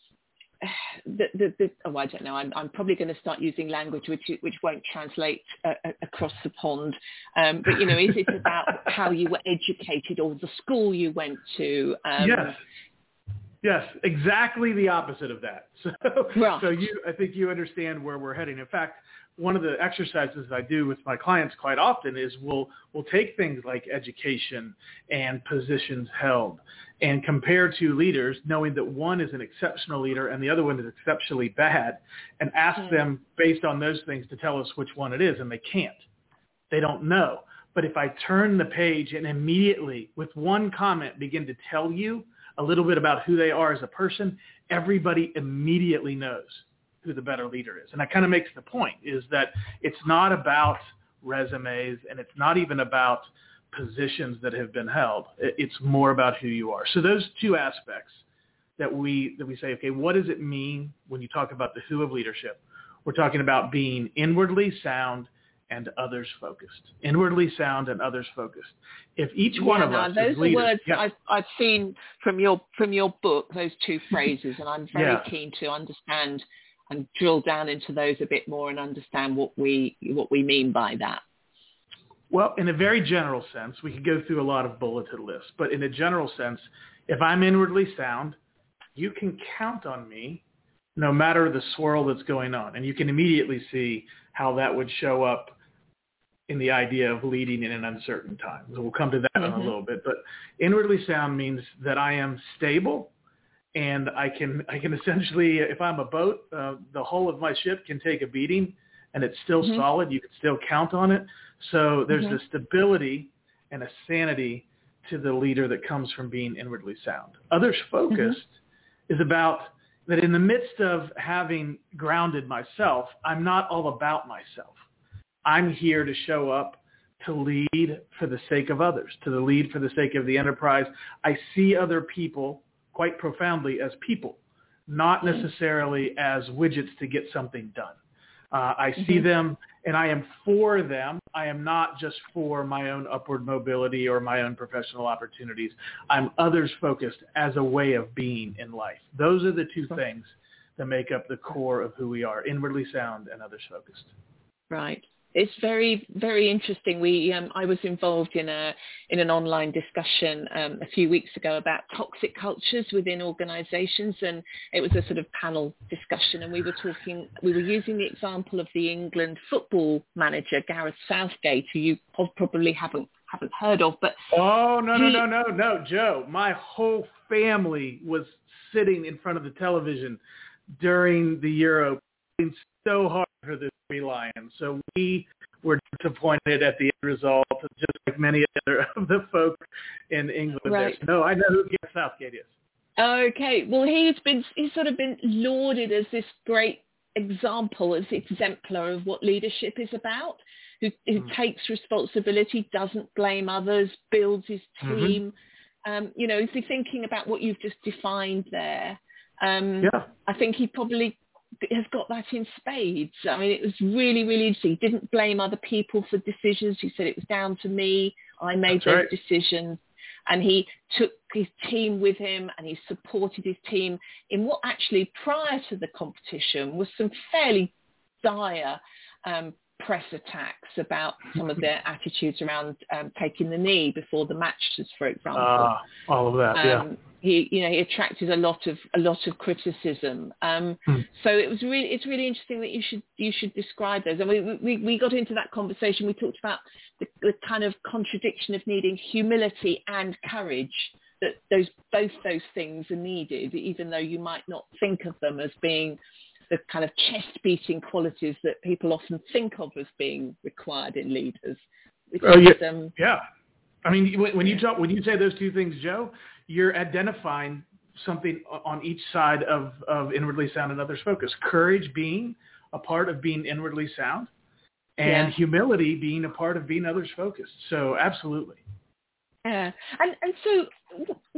the, 1.06 1.26
the, 1.34 1.54
the, 1.58 1.70
oh, 1.84 1.96
I 1.96 2.06
don't 2.06 2.24
know. 2.24 2.36
I'm, 2.36 2.52
I'm 2.56 2.68
probably 2.68 2.94
going 2.94 3.12
to 3.12 3.20
start 3.20 3.40
using 3.40 3.68
language 3.68 4.08
which 4.08 4.22
which 4.40 4.54
won't 4.62 4.82
translate 4.92 5.42
uh, 5.64 5.74
uh, 5.84 5.92
across 6.02 6.32
the 6.44 6.50
pond. 6.50 6.94
Um, 7.36 7.62
but 7.64 7.78
you 7.78 7.86
know, 7.86 7.98
is 7.98 8.16
it 8.16 8.26
about 8.34 8.66
how 8.86 9.10
you 9.10 9.28
were 9.28 9.40
educated 9.46 10.20
or 10.20 10.34
the 10.34 10.48
school 10.58 10.94
you 10.94 11.12
went 11.12 11.38
to? 11.56 11.96
Um, 12.04 12.28
yes. 12.28 12.54
Yes, 13.62 13.84
exactly 14.04 14.72
the 14.74 14.88
opposite 14.88 15.30
of 15.30 15.40
that. 15.40 15.68
So, 15.82 16.40
right. 16.40 16.60
so 16.60 16.70
you, 16.70 17.00
I 17.08 17.10
think 17.10 17.34
you 17.34 17.50
understand 17.50 18.02
where 18.02 18.16
we're 18.16 18.34
heading. 18.34 18.58
In 18.58 18.66
fact, 18.66 19.00
one 19.36 19.56
of 19.56 19.62
the 19.62 19.74
exercises 19.80 20.46
I 20.52 20.62
do 20.62 20.86
with 20.86 20.98
my 21.04 21.16
clients 21.16 21.54
quite 21.60 21.78
often 21.78 22.16
is 22.16 22.32
we'll 22.40 22.68
we'll 22.92 23.04
take 23.04 23.36
things 23.36 23.62
like 23.64 23.84
education 23.92 24.74
and 25.10 25.44
positions 25.44 26.08
held 26.18 26.60
and 27.02 27.22
compare 27.24 27.72
two 27.78 27.94
leaders, 27.94 28.36
knowing 28.46 28.74
that 28.74 28.86
one 28.86 29.20
is 29.20 29.32
an 29.34 29.40
exceptional 29.40 30.00
leader 30.00 30.28
and 30.28 30.42
the 30.42 30.48
other 30.48 30.62
one 30.62 30.80
is 30.80 30.86
exceptionally 30.86 31.50
bad, 31.50 31.98
and 32.40 32.50
ask 32.54 32.78
mm-hmm. 32.80 32.94
them 32.94 33.20
based 33.36 33.64
on 33.64 33.78
those 33.78 34.00
things 34.06 34.26
to 34.28 34.36
tell 34.36 34.58
us 34.60 34.68
which 34.76 34.88
one 34.94 35.12
it 35.12 35.20
is, 35.20 35.38
and 35.38 35.50
they 35.50 35.60
can't. 35.70 35.94
They 36.70 36.80
don't 36.80 37.04
know. 37.04 37.40
But 37.74 37.84
if 37.84 37.96
I 37.96 38.08
turn 38.26 38.56
the 38.56 38.64
page 38.64 39.12
and 39.12 39.26
immediately, 39.26 40.10
with 40.16 40.34
one 40.34 40.70
comment, 40.70 41.18
begin 41.18 41.46
to 41.46 41.54
tell 41.70 41.92
you 41.92 42.24
a 42.56 42.62
little 42.62 42.84
bit 42.84 42.96
about 42.96 43.24
who 43.24 43.36
they 43.36 43.50
are 43.50 43.72
as 43.72 43.82
a 43.82 43.86
person, 43.86 44.38
everybody 44.70 45.32
immediately 45.36 46.14
knows 46.14 46.44
who 47.02 47.12
the 47.12 47.20
better 47.22 47.46
leader 47.46 47.78
is. 47.78 47.90
And 47.92 48.00
that 48.00 48.10
kind 48.10 48.24
of 48.24 48.30
makes 48.30 48.48
the 48.54 48.62
point 48.62 48.96
is 49.04 49.22
that 49.30 49.50
it's 49.82 49.96
not 50.06 50.32
about 50.32 50.78
resumes 51.22 51.98
and 52.10 52.18
it's 52.18 52.32
not 52.36 52.56
even 52.56 52.80
about 52.80 53.20
positions 53.76 54.38
that 54.42 54.52
have 54.52 54.72
been 54.72 54.88
held. 54.88 55.26
It's 55.38 55.74
more 55.80 56.10
about 56.10 56.36
who 56.38 56.48
you 56.48 56.72
are. 56.72 56.84
So 56.92 57.00
those 57.00 57.24
two 57.40 57.56
aspects 57.56 58.12
that 58.78 58.92
we 58.92 59.36
that 59.38 59.46
we 59.46 59.56
say, 59.56 59.68
okay, 59.74 59.90
what 59.90 60.14
does 60.14 60.28
it 60.28 60.40
mean 60.40 60.92
when 61.08 61.22
you 61.22 61.28
talk 61.28 61.52
about 61.52 61.74
the 61.74 61.80
who 61.88 62.02
of 62.02 62.12
leadership? 62.12 62.60
We're 63.04 63.12
talking 63.12 63.40
about 63.40 63.70
being 63.70 64.10
inwardly 64.16 64.72
sound 64.82 65.28
and 65.70 65.88
others 65.98 66.28
focused. 66.40 66.82
Inwardly 67.02 67.50
sound 67.56 67.88
and 67.88 68.00
others 68.00 68.26
focused. 68.34 68.68
If 69.16 69.30
each 69.34 69.60
one 69.60 69.80
yeah, 69.80 69.86
of 69.86 69.92
no, 69.92 69.98
us 69.98 70.14
those 70.14 70.38
leaders, 70.38 70.56
words 70.56 70.80
yeah. 70.86 70.98
I've, 70.98 71.12
I've 71.28 71.44
seen 71.58 71.94
from 72.22 72.38
your 72.38 72.60
from 72.76 72.92
your 72.92 73.14
book, 73.22 73.46
those 73.54 73.72
two 73.84 74.00
phrases, 74.10 74.56
and 74.58 74.68
I'm 74.68 74.88
very 74.92 75.12
yeah. 75.12 75.30
keen 75.30 75.52
to 75.60 75.66
understand 75.66 76.44
and 76.90 77.06
drill 77.18 77.40
down 77.40 77.68
into 77.68 77.92
those 77.92 78.16
a 78.20 78.26
bit 78.26 78.46
more 78.46 78.70
and 78.70 78.78
understand 78.78 79.36
what 79.36 79.56
we 79.56 79.96
what 80.02 80.30
we 80.30 80.42
mean 80.42 80.72
by 80.72 80.96
that. 81.00 81.20
Well, 82.30 82.54
in 82.58 82.68
a 82.68 82.72
very 82.72 83.00
general 83.00 83.44
sense, 83.52 83.76
we 83.82 83.92
could 83.92 84.04
go 84.04 84.22
through 84.26 84.42
a 84.42 84.44
lot 84.44 84.66
of 84.66 84.80
bulleted 84.80 85.20
lists, 85.20 85.50
but 85.58 85.72
in 85.72 85.84
a 85.84 85.88
general 85.88 86.30
sense, 86.36 86.60
if 87.08 87.22
I'm 87.22 87.42
inwardly 87.42 87.86
sound, 87.96 88.34
you 88.94 89.10
can 89.12 89.38
count 89.58 89.86
on 89.86 90.08
me 90.08 90.42
no 90.96 91.12
matter 91.12 91.52
the 91.52 91.62
swirl 91.76 92.04
that's 92.06 92.22
going 92.24 92.54
on. 92.54 92.74
And 92.74 92.84
you 92.84 92.94
can 92.94 93.08
immediately 93.08 93.62
see 93.70 94.06
how 94.32 94.54
that 94.56 94.74
would 94.74 94.90
show 94.98 95.22
up 95.22 95.50
in 96.48 96.58
the 96.58 96.70
idea 96.70 97.12
of 97.12 97.24
leading 97.24 97.62
in 97.62 97.72
an 97.72 97.84
uncertain 97.84 98.36
time. 98.38 98.64
So 98.74 98.80
we'll 98.80 98.92
come 98.92 99.10
to 99.10 99.20
that 99.20 99.30
mm-hmm. 99.36 99.44
in 99.44 99.52
a 99.52 99.54
mm-hmm. 99.56 99.64
little 99.64 99.82
bit. 99.82 100.02
But 100.04 100.16
inwardly 100.58 101.04
sound 101.06 101.36
means 101.36 101.60
that 101.84 101.98
I 101.98 102.14
am 102.14 102.40
stable 102.56 103.10
and 103.74 104.08
I 104.10 104.30
can 104.30 104.64
I 104.68 104.78
can 104.78 104.94
essentially, 104.94 105.58
if 105.58 105.80
I'm 105.80 106.00
a 106.00 106.04
boat, 106.04 106.46
uh, 106.56 106.76
the 106.94 107.04
hull 107.04 107.28
of 107.28 107.38
my 107.38 107.54
ship 107.62 107.84
can 107.84 108.00
take 108.00 108.22
a 108.22 108.26
beating, 108.26 108.72
and 109.12 109.22
it's 109.22 109.36
still 109.44 109.62
mm-hmm. 109.62 109.76
solid. 109.76 110.10
You 110.10 110.20
can 110.20 110.30
still 110.38 110.56
count 110.66 110.94
on 110.94 111.10
it. 111.10 111.26
So 111.72 112.04
there's 112.06 112.24
mm-hmm. 112.24 112.36
a 112.36 112.46
stability 112.48 113.30
and 113.70 113.82
a 113.82 113.88
sanity 114.06 114.66
to 115.10 115.18
the 115.18 115.32
leader 115.32 115.68
that 115.68 115.86
comes 115.86 116.10
from 116.12 116.28
being 116.28 116.56
inwardly 116.56 116.94
sound. 117.04 117.32
Others 117.50 117.76
focused 117.90 118.20
mm-hmm. 118.20 119.14
is 119.14 119.20
about 119.20 119.60
that 120.08 120.20
in 120.20 120.32
the 120.32 120.38
midst 120.38 120.80
of 120.80 121.10
having 121.16 121.78
grounded 121.96 122.48
myself, 122.48 123.08
I'm 123.24 123.42
not 123.42 123.68
all 123.68 123.88
about 123.88 124.28
myself. 124.28 124.74
I'm 125.44 125.72
here 125.72 126.04
to 126.04 126.14
show 126.26 126.50
up 126.50 126.76
to 127.24 127.32
lead 127.32 128.00
for 128.18 128.26
the 128.26 128.38
sake 128.48 128.70
of 128.70 128.80
others, 128.80 129.12
to 129.24 129.30
the 129.30 129.40
lead 129.40 129.70
for 129.70 129.78
the 129.78 129.90
sake 129.96 130.14
of 130.14 130.26
the 130.26 130.36
enterprise. 130.36 130.86
I 131.24 131.36
see 131.54 131.74
other 131.76 132.02
people 132.02 132.62
quite 132.92 133.18
profoundly 133.18 133.80
as 133.80 133.92
people, 134.00 134.38
not 134.86 135.24
mm-hmm. 135.24 135.42
necessarily 135.42 136.14
as 136.18 136.44
widgets 136.50 136.96
to 136.98 137.06
get 137.06 137.24
something 137.32 137.72
done. 137.74 137.94
Uh, 138.52 138.74
I 138.78 138.92
see 139.06 139.14
mm-hmm. 139.14 139.26
them 139.26 139.58
and 139.84 139.96
I 139.96 140.08
am 140.08 140.24
for 140.44 140.82
them. 140.82 141.18
I 141.36 141.46
am 141.46 141.62
not 141.62 141.98
just 142.00 142.16
for 142.32 142.64
my 142.64 142.90
own 142.90 143.06
upward 143.12 143.44
mobility 143.44 144.08
or 144.08 144.20
my 144.20 144.40
own 144.40 144.56
professional 144.56 145.06
opportunities. 145.06 145.70
I'm 146.08 146.30
others 146.38 146.70
focused 146.80 147.18
as 147.36 147.56
a 147.56 147.62
way 147.62 147.92
of 147.92 148.14
being 148.14 148.56
in 148.58 148.72
life. 148.72 148.96
Those 149.18 149.44
are 149.44 149.52
the 149.52 149.68
two 149.74 149.86
things 149.96 150.24
that 150.78 150.86
make 150.86 151.12
up 151.12 151.28
the 151.28 151.36
core 151.36 151.82
of 151.82 151.92
who 151.94 152.08
we 152.08 152.24
are, 152.24 152.42
inwardly 152.46 152.86
sound 152.90 153.28
and 153.28 153.42
others 153.42 153.60
focused. 153.68 154.04
Right 154.70 155.04
it's 155.36 155.52
very 155.60 156.06
very 156.14 156.50
interesting. 156.50 156.98
We 156.98 157.30
um, 157.30 157.50
I 157.54 157.66
was 157.66 157.78
involved 157.82 158.34
in 158.34 158.48
a 158.48 158.74
in 159.10 159.20
an 159.20 159.30
online 159.30 159.70
discussion 159.70 160.48
um, 160.54 160.78
a 160.80 160.86
few 160.86 161.10
weeks 161.10 161.28
ago 161.36 161.58
about 161.58 161.80
toxic 161.94 162.34
cultures 162.34 162.86
within 162.90 163.20
organisations, 163.20 164.16
and 164.22 164.42
it 164.72 164.80
was 164.80 164.90
a 164.92 165.06
sort 165.06 165.18
of 165.18 165.26
panel 165.38 165.74
discussion, 165.90 166.42
and 166.42 166.52
we 166.52 166.62
were 166.62 166.74
talking 166.82 167.28
we 167.42 167.52
were 167.52 167.60
using 167.60 167.98
the 167.98 168.06
example 168.06 168.60
of 168.60 168.66
the 168.74 168.90
England 168.90 169.38
football 169.50 170.02
manager 170.14 170.62
Gareth 170.66 170.94
Southgate, 171.06 171.66
who 171.70 171.80
you 171.80 171.98
probably 172.34 172.72
haven't 172.72 173.08
haven't 173.30 173.52
heard 173.60 173.82
of, 173.82 173.94
but 174.00 174.14
oh 174.34 174.80
no 174.80 174.96
no 174.96 175.10
no 175.10 175.26
no 175.26 175.42
no 175.42 175.84
Jo, 175.86 176.24
my 176.30 176.52
whole 176.52 177.06
family 177.28 178.00
was 178.02 178.24
sitting 178.72 179.04
in 179.04 179.18
front 179.18 179.36
of 179.36 179.44
the 179.44 179.50
television 179.50 180.18
during 180.80 181.38
the 181.42 181.50
Euro 181.50 182.00
so 182.86 183.08
hard 183.08 183.28
for 183.44 183.56
the 183.56 183.68
three 183.88 184.00
Lions. 184.00 184.52
So 184.58 184.80
we 184.94 185.26
were 185.66 185.80
disappointed 186.00 186.62
at 186.62 186.78
the 186.78 186.84
end 186.84 187.02
result, 187.02 187.44
just 187.50 187.98
like 188.06 188.18
many 188.18 188.44
other 188.66 188.86
of 188.96 189.08
the 189.08 189.26
folk 189.32 189.58
in 190.10 190.30
England. 190.30 190.60
Right. 190.72 190.96
No, 191.06 191.22
I 191.22 191.34
know 191.34 191.44
who 191.48 191.64
Gareth 191.64 191.92
Southgate 191.92 192.34
is. 192.34 192.46
Okay. 192.98 193.66
Well, 193.68 193.84
he's 193.84 194.18
been 194.24 194.44
he's 194.54 194.72
sort 194.72 194.86
of 194.86 194.96
been 194.96 195.18
lauded 195.22 195.92
as 195.92 196.06
this 196.12 196.24
great 196.46 196.80
example, 197.16 197.94
as 197.94 198.04
exemplar 198.10 198.92
of 198.92 199.04
what 199.04 199.22
leadership 199.22 199.74
is 199.78 199.88
about. 199.92 200.36
Who, 200.82 200.90
who 201.06 201.22
mm. 201.22 201.34
takes 201.34 201.70
responsibility, 201.70 202.68
doesn't 202.70 203.08
blame 203.16 203.48
others, 203.48 203.88
builds 204.10 204.44
his 204.46 204.60
mm-hmm. 204.84 205.06
team. 205.06 205.32
Mm-hmm. 205.86 205.90
Um, 205.90 206.12
you 206.16 206.26
know, 206.26 206.38
if 206.38 206.50
you're 206.52 206.64
thinking 206.68 207.04
about 207.04 207.26
what 207.26 207.40
you've 207.40 207.60
just 207.60 207.76
defined 207.82 208.44
there, 208.50 208.98
um, 209.40 209.82
yeah. 209.84 210.02
I 210.26 210.34
think 210.34 210.56
he 210.56 210.66
probably 210.66 211.16
has 211.70 211.84
got 211.92 212.08
that 212.08 212.24
in 212.32 212.46
spades. 212.58 213.14
I 213.28 213.36
mean, 213.38 213.50
it 213.50 213.62
was 213.62 213.80
really, 213.80 214.24
really 214.24 214.48
interesting. 214.48 214.78
He 214.80 214.86
didn't 214.86 215.10
blame 215.10 215.40
other 215.40 215.56
people 215.56 216.04
for 216.10 216.18
decisions. 216.18 216.78
He 216.80 216.92
said 216.96 217.06
it 217.06 217.16
was 217.16 217.24
down 217.28 217.56
to 217.62 217.68
me. 217.68 218.14
I 218.40 218.56
made 218.56 218.80
That's 218.80 218.84
those 218.84 218.94
right. 218.94 219.10
decisions. 219.10 219.78
And 220.28 220.42
he 220.42 220.66
took 220.98 221.12
his 221.32 221.46
team 221.70 222.00
with 222.00 222.16
him 222.16 222.50
and 222.58 222.66
he 222.66 222.78
supported 222.88 223.44
his 223.44 223.56
team 223.70 223.98
in 224.30 224.44
what 224.44 224.60
actually 224.64 225.10
prior 225.22 225.60
to 225.68 225.76
the 225.76 225.86
competition 225.96 226.76
was 226.76 226.88
some 226.98 227.10
fairly 227.30 227.72
dire 228.22 228.80
um, 229.24 229.54
press 229.80 230.04
attacks 230.12 230.68
about 230.78 231.14
some 231.36 231.50
of 231.50 231.56
their 231.60 231.80
attitudes 231.84 232.40
around 232.42 232.76
um, 232.92 233.12
taking 233.18 233.50
the 233.50 233.58
knee 233.58 233.92
before 233.92 234.26
the 234.26 234.34
matches, 234.34 234.88
for 234.98 235.06
example. 235.08 235.42
Uh, 235.42 235.76
all 236.08 236.28
of 236.28 236.34
that, 236.34 236.56
um, 236.56 236.88
yeah. 236.90 236.94
He, 237.20 237.48
you 237.50 237.62
know, 237.62 237.70
he 237.70 237.78
attracted 237.78 238.30
a 238.30 238.36
lot 238.36 238.66
of 238.66 238.78
a 238.94 239.00
lot 239.00 239.26
of 239.26 239.36
criticism. 239.38 240.32
Um, 240.42 240.78
hmm. 240.86 241.00
So 241.24 241.30
it 241.30 241.48
was 241.48 241.60
really, 241.62 241.86
it's 241.86 242.06
really 242.06 242.28
interesting 242.28 242.60
that 242.60 242.70
you 242.70 242.82
should 242.86 243.02
you 243.16 243.32
should 243.36 243.52
describe 243.54 244.04
those. 244.04 244.20
And 244.20 244.28
we 244.28 244.40
we, 244.62 244.76
we 244.76 244.98
got 244.98 245.12
into 245.12 245.34
that 245.34 245.50
conversation. 245.50 246.06
We 246.06 246.14
talked 246.14 246.38
about 246.38 246.60
the, 247.00 247.06
the 247.22 247.32
kind 247.48 247.64
of 247.64 247.74
contradiction 247.90 248.54
of 248.54 248.64
needing 248.66 248.96
humility 248.96 249.82
and 249.88 250.16
courage. 250.30 250.70
That 251.20 251.36
those 251.50 251.66
both 251.90 252.12
those 252.22 252.42
things 252.54 252.86
are 252.90 252.96
needed, 252.96 253.54
even 253.54 253.90
though 253.90 253.96
you 253.96 254.18
might 254.18 254.46
not 254.46 254.66
think 254.78 255.06
of 255.06 255.14
them 255.20 255.40
as 255.40 255.50
being 255.62 255.98
the 256.50 256.58
kind 256.70 256.84
of 256.84 256.90
chest 257.10 257.38
beating 257.42 257.80
qualities 257.80 258.36
that 258.44 258.60
people 258.62 258.92
often 258.92 259.20
think 259.32 259.54
of 259.58 259.70
as 259.78 259.86
being 259.98 260.36
required 260.44 260.96
in 260.96 261.12
leaders. 261.12 261.56
Oh 262.22 262.38
yeah, 262.38 262.68
um, 262.68 262.92
yeah. 262.98 263.18
I 263.84 263.90
mean, 263.90 264.20
when 264.34 264.46
you 264.46 264.58
talk, 264.58 264.78
when 264.78 264.90
you 264.90 265.02
say 265.02 265.16
those 265.16 265.36
two 265.38 265.52
things, 265.52 265.74
Jo, 265.82 266.10
you're 266.46 266.76
identifying 266.76 267.62
something 268.04 268.42
on 268.64 268.84
each 268.84 269.00
side 269.12 269.42
of, 269.44 269.72
of 269.88 270.12
inwardly 270.12 270.50
sound 270.52 270.72
and 270.72 270.80
others 270.80 270.98
focus. 271.04 271.32
Courage 271.42 271.92
being 271.94 272.34
a 272.72 272.78
part 272.78 273.08
of 273.08 273.22
being 273.22 273.44
inwardly 273.44 273.88
sound, 273.96 274.28
and 274.98 275.28
yeah. 275.28 275.30
humility 275.30 275.94
being 275.94 276.24
a 276.24 276.28
part 276.28 276.56
of 276.56 276.66
being 276.66 276.84
others 276.84 277.08
focused. 277.16 277.52
So 277.70 277.96
absolutely. 277.98 278.56
Yeah, 279.44 279.70
and 280.00 280.16
and 280.22 280.34
so 280.42 280.66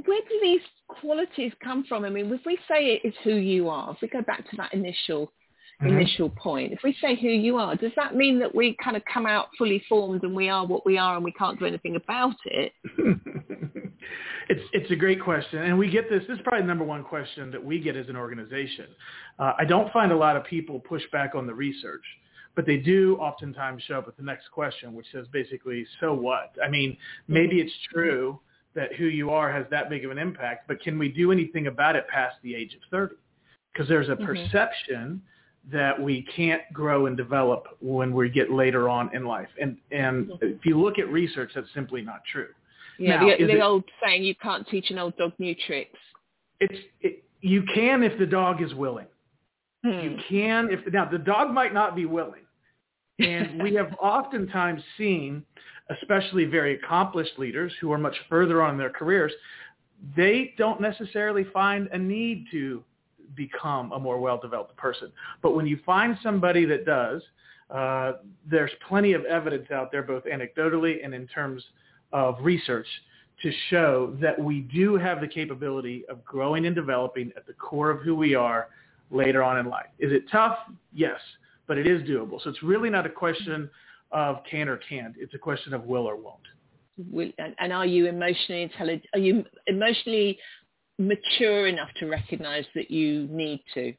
where 0.05 0.21
do 0.29 0.41
these 0.43 0.61
qualities 0.89 1.53
come 1.63 1.85
from? 1.89 2.05
I 2.05 2.11
mean, 2.11 2.33
if 2.33 2.41
we 2.47 2.59
say 2.69 2.87
it 2.87 3.07
is 3.07 3.15
who 3.25 3.35
you 3.35 3.69
are, 3.69 3.93
if 3.93 3.99
we 4.01 4.09
go 4.09 4.23
back 4.23 4.49
to 4.51 4.57
that 4.57 4.73
initial 4.73 5.33
mm-hmm. 5.83 5.97
initial 5.97 6.31
point, 6.31 6.73
if 6.73 6.81
we 6.83 6.97
say 7.01 7.17
who 7.21 7.29
you 7.29 7.57
are, 7.57 7.77
does 7.77 7.93
that 7.97 8.15
mean 8.15 8.39
that 8.41 8.55
we 8.55 8.77
kind 8.83 8.97
of 8.97 9.03
come 9.13 9.27
out 9.27 9.49
fully 9.57 9.83
formed 9.89 10.23
and 10.23 10.35
we 10.35 10.49
are 10.49 10.67
what 10.67 10.85
we 10.87 10.99
are 10.99 11.17
and 11.17 11.25
we 11.25 11.33
can't 11.33 11.59
do 11.59 11.67
anything 11.67 11.97
about 11.97 12.37
it? 12.45 12.73
it's 14.49 14.63
it's 14.73 14.91
a 14.91 14.97
great 14.97 15.23
question, 15.23 15.63
and 15.63 15.79
we 15.79 15.91
get 15.91 16.09
this. 16.09 16.23
This 16.29 16.37
is 16.37 16.43
probably 16.43 16.63
the 16.63 16.69
number 16.69 16.85
one 16.85 17.05
question 17.05 17.51
that 17.51 17.65
we 17.65 17.81
get 17.81 17.97
as 17.97 18.09
an 18.09 18.17
organization. 18.17 18.87
Uh, 19.39 19.53
I 19.59 19.65
don't 19.65 19.93
find 19.93 20.13
a 20.13 20.17
lot 20.17 20.37
of 20.37 20.45
people 20.45 20.81
push 20.81 21.03
back 21.13 21.35
on 21.35 21.47
the 21.47 21.55
research 21.55 22.05
but 22.57 22.67
they 22.67 22.77
do 22.77 23.17
oftentimes 23.21 23.81
show 23.85 23.99
up 23.99 24.07
with 24.07 24.17
the 24.17 24.23
next 24.25 24.49
question, 24.51 24.93
which 24.93 25.07
says 25.13 25.27
basically, 25.33 25.87
so 26.01 26.13
what? 26.13 26.51
I 26.61 26.69
mean, 26.69 26.97
maybe 27.29 27.61
it's 27.61 27.71
true 27.93 28.41
that 28.75 28.95
who 28.95 29.07
you 29.07 29.31
are 29.31 29.53
has 29.53 29.67
that 29.71 29.91
big 29.91 30.05
of 30.05 30.11
an 30.11 30.19
impact, 30.19 30.69
but 30.69 30.81
can 30.81 30.99
we 30.99 31.09
do 31.09 31.33
anything 31.33 31.67
about 31.67 31.97
it 31.97 32.07
past 32.09 32.37
the 32.43 32.55
age 32.55 32.75
of 32.75 32.81
30? 32.91 33.15
Because 33.73 33.89
there's 33.89 34.09
a 34.09 34.13
mm-hmm. 34.13 34.27
perception 34.27 35.23
that 35.71 36.01
we 36.01 36.27
can't 36.35 36.63
grow 36.73 37.07
and 37.07 37.17
develop 37.17 37.67
when 37.81 38.15
we 38.15 38.29
get 38.31 38.51
later 38.51 38.89
on 38.89 39.15
in 39.15 39.25
life. 39.25 39.49
And 39.61 39.77
and 39.91 40.29
mm-hmm. 40.29 40.47
if 40.47 40.65
you 40.65 40.81
look 40.81 40.99
at 40.99 41.09
research, 41.09 41.53
that's 41.55 41.67
simply 41.75 42.03
not 42.03 42.23
true. 42.31 42.49
Yeah, 42.99 43.17
now, 43.17 43.37
the, 43.39 43.45
the 43.45 43.57
it, 43.57 43.61
old 43.61 43.85
saying, 44.05 44.25
you 44.25 44.35
can't 44.37 44.67
teach 44.69 44.91
an 44.91 44.99
old 44.99 45.17
dog 45.17 45.33
new 45.39 45.55
tricks. 45.67 45.99
It's 46.61 46.79
it, 47.01 47.25
you 47.41 47.63
can 47.75 48.03
if 48.03 48.19
the 48.19 48.27
dog 48.27 48.63
is 48.63 48.75
willing. 48.75 49.07
Hmm. 49.85 49.91
You 49.91 50.19
can 50.29 50.71
if 50.71 50.93
now 50.93 51.09
the 51.11 51.19
dog 51.19 51.53
might 51.53 51.73
not 51.73 51.95
be 51.95 52.07
willing, 52.07 52.43
and 53.19 53.63
we 53.63 53.75
have 53.75 53.95
oftentimes 54.01 54.83
seen, 54.97 55.43
especially 55.91 56.45
very 56.45 56.75
accomplished 56.75 57.39
leaders 57.39 57.73
who 57.81 57.93
are 57.93 57.99
much 57.99 58.17
further 58.29 58.63
on 58.63 58.73
in 58.73 58.79
their 58.79 58.91
careers, 58.91 59.33
they 60.17 60.55
don't 60.57 60.81
necessarily 60.81 61.45
find 61.53 61.89
a 61.89 61.99
need 61.99 62.47
to 62.53 62.83
become 63.35 63.93
a 63.93 63.99
more 63.99 64.19
well-developed 64.21 64.77
person. 64.77 65.11
But 65.43 65.55
when 65.55 65.67
you 65.67 65.79
find 65.85 66.17
somebody 66.23 66.65
that 66.67 66.87
does, 66.87 67.23
uh, 67.71 68.13
there's 68.49 68.71
plenty 68.87 69.13
of 69.13 69.25
evidence 69.25 69.71
out 69.71 69.91
there, 69.91 70.03
both 70.03 70.25
anecdotally 70.25 71.05
and 71.05 71.13
in 71.13 71.27
terms 71.27 71.63
of 72.13 72.37
research, 72.41 72.87
to 73.43 73.53
show 73.71 74.17
that 74.21 74.39
we 74.39 74.63
do 74.63 74.97
have 74.97 75.21
the 75.21 75.29
capability 75.29 76.05
of 76.09 76.25
growing 76.25 76.67
and 76.67 76.75
developing 76.75 77.31
at 77.37 77.47
the 77.47 77.53
core 77.53 77.91
of 77.91 78.01
who 78.03 78.15
we 78.15 78.35
are 78.35 78.69
later 79.11 79.43
on 79.43 79.59
in 79.59 79.67
life. 79.67 79.87
Is 79.99 80.13
it 80.13 80.25
tough? 80.31 80.59
Yes 80.93 81.19
but 81.69 81.79
it 81.79 81.87
is 81.87 82.03
doable. 82.03 82.43
So 82.43 82.51
it's 82.51 82.63
really 82.63 82.91
not 82.91 83.07
a 83.07 83.11
question 83.11 83.71
of 84.11 84.39
can 84.51 84.69
or 84.69 84.79
can't. 84.79 85.15
It's 85.19 85.35
a 85.35 85.39
question 85.39 85.75
of 85.75 85.85
will 85.85 86.07
or 86.07 86.17
won't. 86.17 86.41
Will, 87.13 87.31
and 87.59 87.73
are 87.73 87.87
you 87.87 88.07
emotionally 88.07 88.63
intelligent? 88.63 89.07
Are 89.13 89.21
you 89.21 89.45
emotionally 89.69 90.39
mature 90.99 91.69
enough 91.69 91.91
to 92.01 92.07
recognize 92.07 92.65
that 92.75 92.91
you 92.91 93.29
need 93.31 93.63
to? 93.75 93.95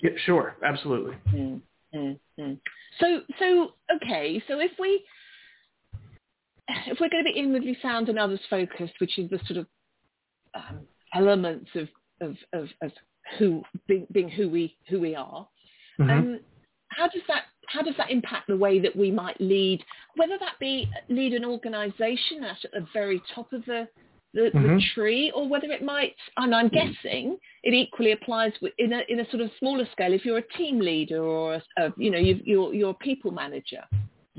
Yeah, 0.00 0.10
sure, 0.26 0.56
absolutely. 0.62 1.16
Mm, 1.32 1.60
mm, 1.94 2.18
mm. 2.38 2.58
So, 2.98 3.20
so 3.38 3.72
okay. 3.96 4.42
So 4.48 4.60
if 4.60 4.72
we 4.78 5.02
if 6.68 6.98
we're 7.00 7.08
going 7.08 7.24
to 7.24 7.32
be 7.32 7.38
inwardly 7.38 7.76
sound 7.80 8.08
and 8.08 8.18
others 8.18 8.40
focused, 8.50 8.94
which 8.98 9.18
is 9.18 9.30
the 9.30 9.38
sort 9.46 9.58
of 9.60 9.66
um, 10.54 10.80
elements 11.14 11.70
of, 11.74 11.88
of, 12.20 12.36
of, 12.52 12.68
of 12.82 12.92
who 13.38 13.62
being, 13.86 14.06
being, 14.12 14.28
who 14.28 14.48
we 14.48 14.76
who 14.88 15.00
we 15.00 15.14
are, 15.14 15.46
mm-hmm. 15.98 16.10
um, 16.10 16.40
how 16.90 17.08
does 17.08 17.22
that 17.28 17.44
how 17.66 17.82
does 17.82 17.94
that 17.98 18.10
impact 18.10 18.48
the 18.48 18.56
way 18.56 18.80
that 18.80 18.94
we 18.96 19.10
might 19.10 19.40
lead, 19.40 19.82
whether 20.16 20.36
that 20.38 20.58
be 20.58 20.88
lead 21.08 21.32
an 21.34 21.44
organisation 21.44 22.42
at 22.42 22.56
the 22.72 22.86
very 22.92 23.22
top 23.34 23.52
of 23.52 23.64
the 23.66 23.88
the, 24.32 24.42
mm-hmm. 24.54 24.76
the, 24.76 24.82
tree, 24.94 25.32
or 25.34 25.48
whether 25.48 25.66
it 25.72 25.82
might, 25.82 26.14
and 26.36 26.54
I'm 26.54 26.68
guessing 26.68 27.36
it 27.64 27.74
equally 27.74 28.12
applies 28.12 28.52
in 28.78 28.92
a 28.92 29.00
in 29.08 29.20
a 29.20 29.30
sort 29.30 29.42
of 29.42 29.50
smaller 29.58 29.84
scale 29.90 30.12
if 30.12 30.24
you're 30.24 30.38
a 30.38 30.56
team 30.56 30.78
leader 30.78 31.22
or 31.22 31.54
a, 31.54 31.62
a 31.78 31.92
you 31.96 32.10
know 32.10 32.18
you 32.18 32.40
you're 32.44 32.72
you're 32.74 32.90
a 32.90 32.94
people 32.94 33.32
manager. 33.32 33.82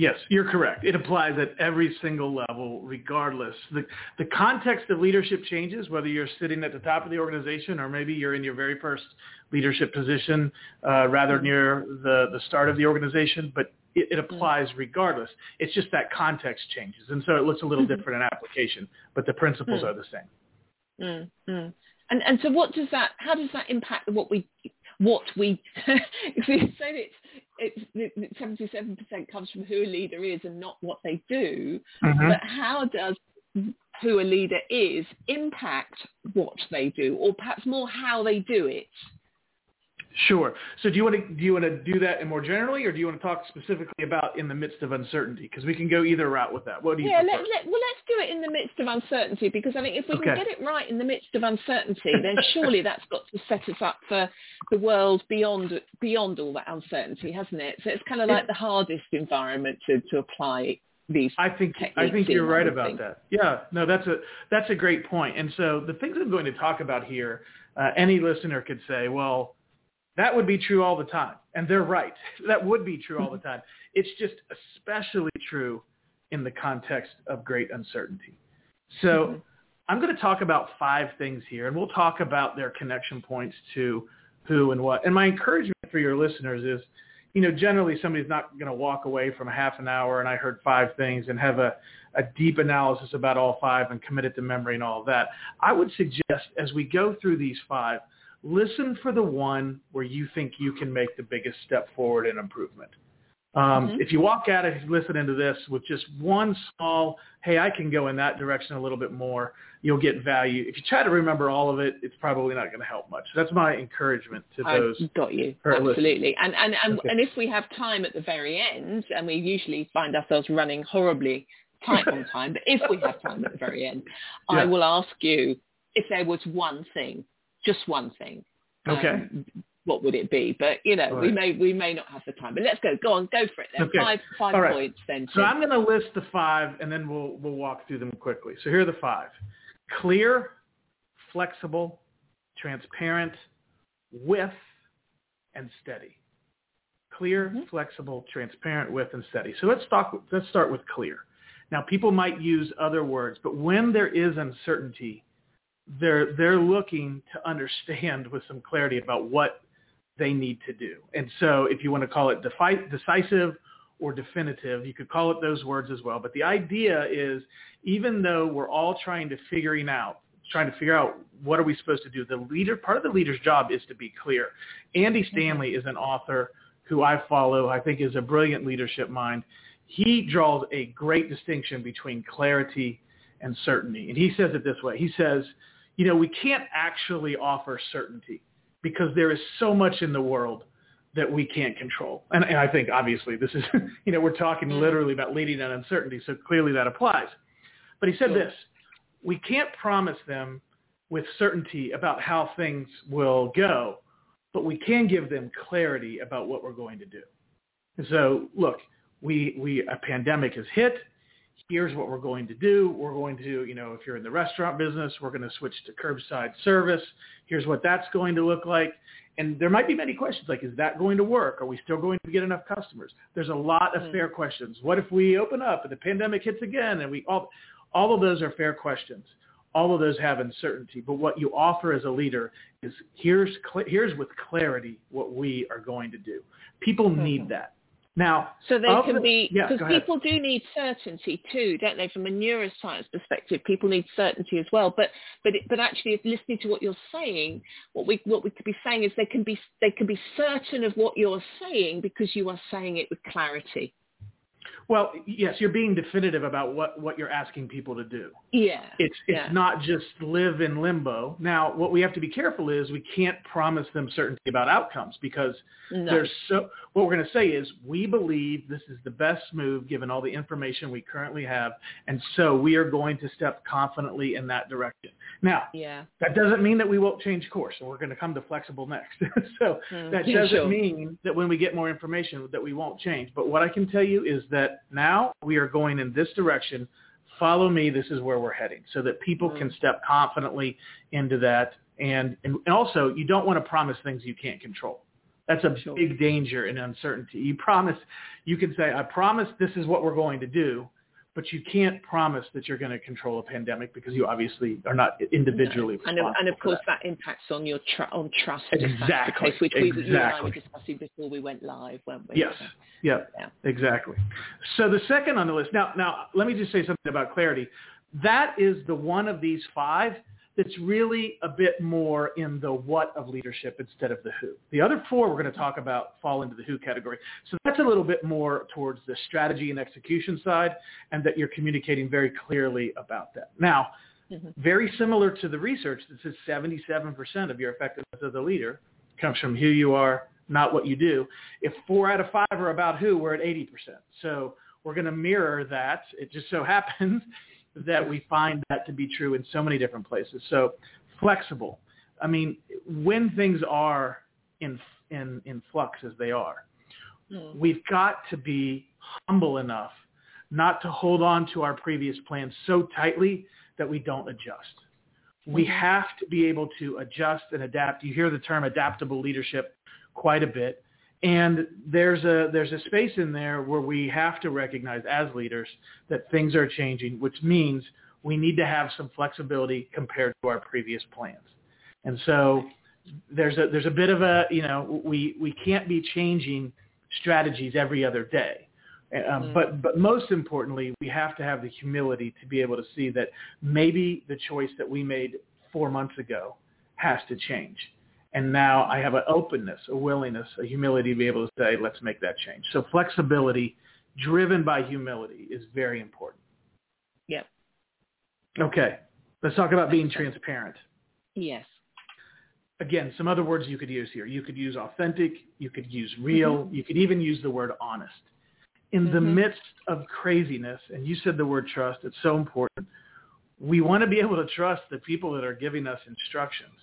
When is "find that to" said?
348.29-348.92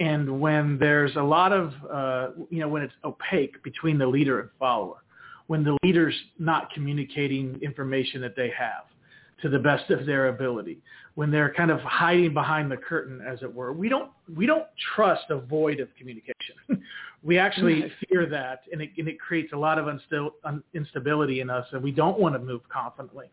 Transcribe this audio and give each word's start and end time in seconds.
and 0.00 0.40
when 0.40 0.78
there's 0.78 1.14
a 1.16 1.22
lot 1.22 1.52
of, 1.52 1.72
uh, 1.90 2.28
you 2.50 2.60
know, 2.60 2.68
when 2.68 2.82
it's 2.82 2.94
opaque 3.04 3.62
between 3.62 3.98
the 3.98 4.06
leader 4.06 4.40
and 4.40 4.50
follower, 4.58 5.02
when 5.48 5.64
the 5.64 5.76
leader's 5.82 6.14
not 6.38 6.72
communicating 6.72 7.58
information 7.62 8.20
that 8.20 8.36
they 8.36 8.52
have, 8.56 8.84
to 9.42 9.48
the 9.48 9.58
best 9.58 9.90
of 9.90 10.04
their 10.04 10.28
ability, 10.28 10.78
when 11.14 11.30
they're 11.30 11.52
kind 11.52 11.70
of 11.70 11.80
hiding 11.80 12.34
behind 12.34 12.70
the 12.70 12.76
curtain, 12.76 13.20
as 13.26 13.42
it 13.42 13.52
were. 13.52 13.72
We 13.72 13.88
don't 13.88 14.10
we 14.36 14.46
don't 14.46 14.66
trust 14.94 15.24
a 15.30 15.38
void 15.38 15.80
of 15.80 15.88
communication. 15.96 16.56
we 17.22 17.38
actually 17.38 17.90
fear 18.08 18.26
that, 18.26 18.62
and 18.72 18.82
it, 18.82 18.90
and 18.98 19.08
it 19.08 19.18
creates 19.20 19.52
a 19.52 19.56
lot 19.56 19.78
of 19.78 19.88
un, 19.88 20.62
instability 20.74 21.40
in 21.40 21.50
us, 21.50 21.66
and 21.72 21.82
we 21.82 21.92
don't 21.92 22.18
want 22.18 22.34
to 22.34 22.38
move 22.38 22.62
confidently. 22.68 23.26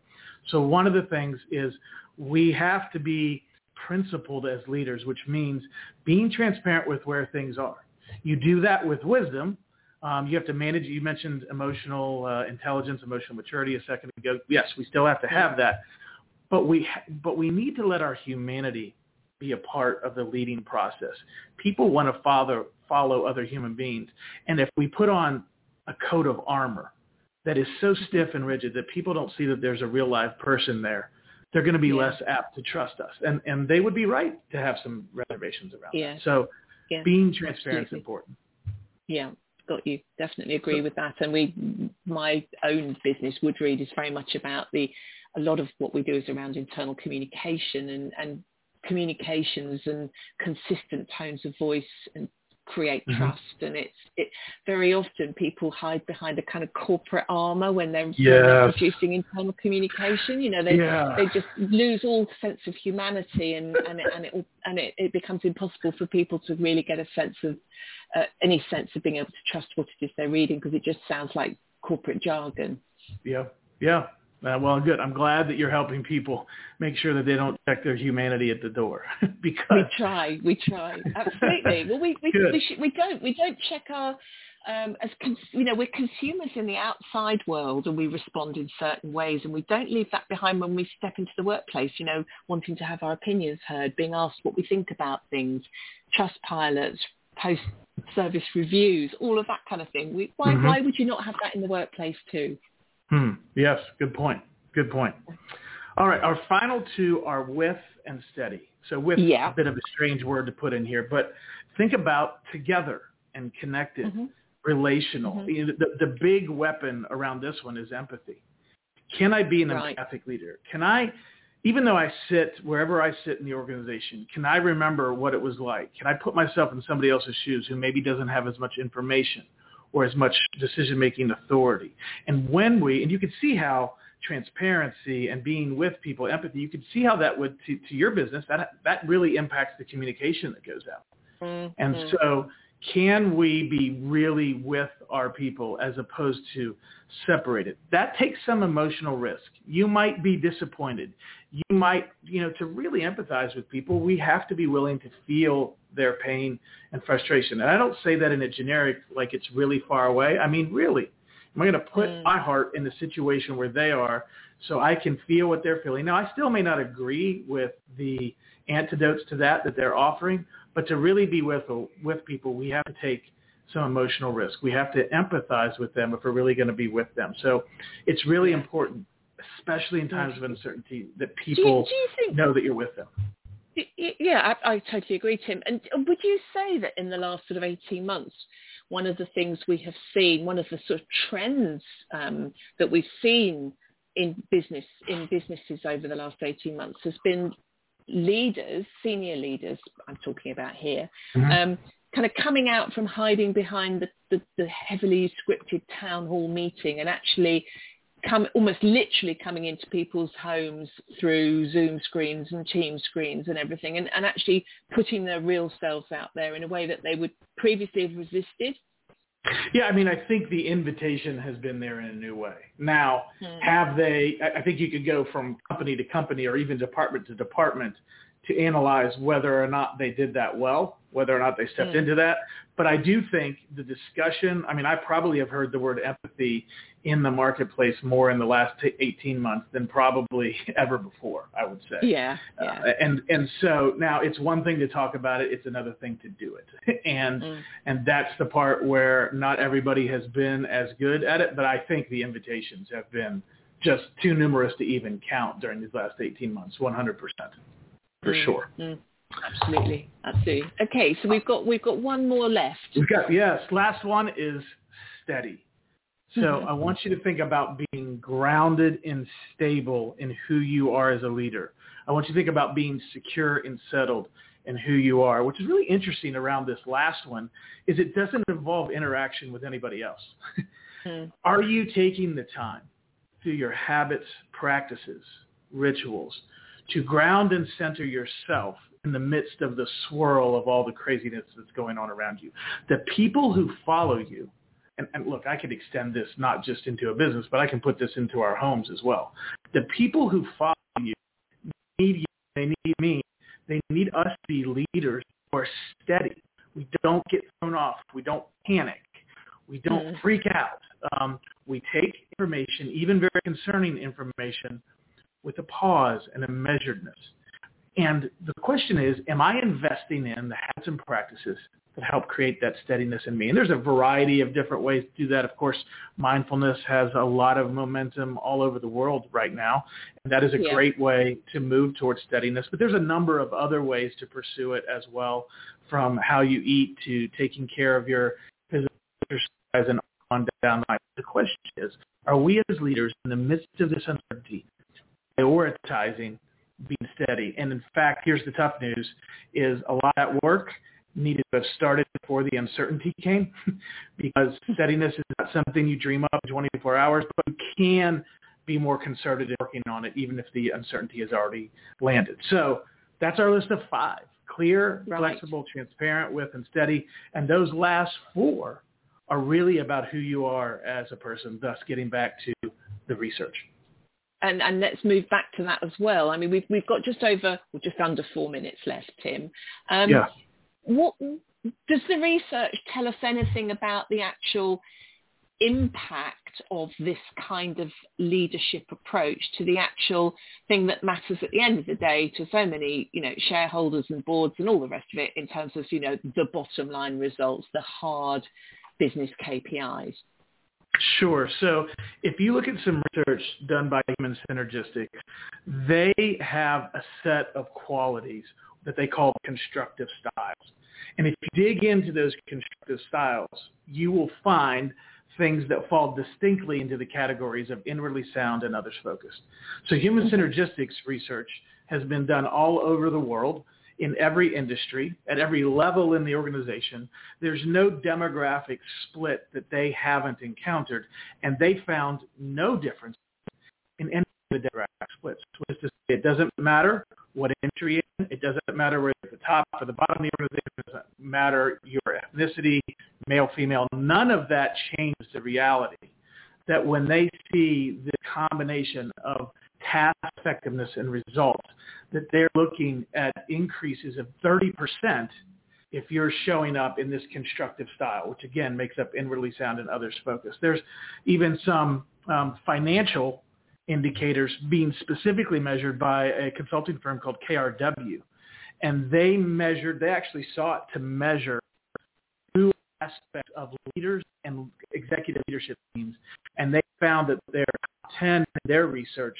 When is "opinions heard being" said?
93.12-94.12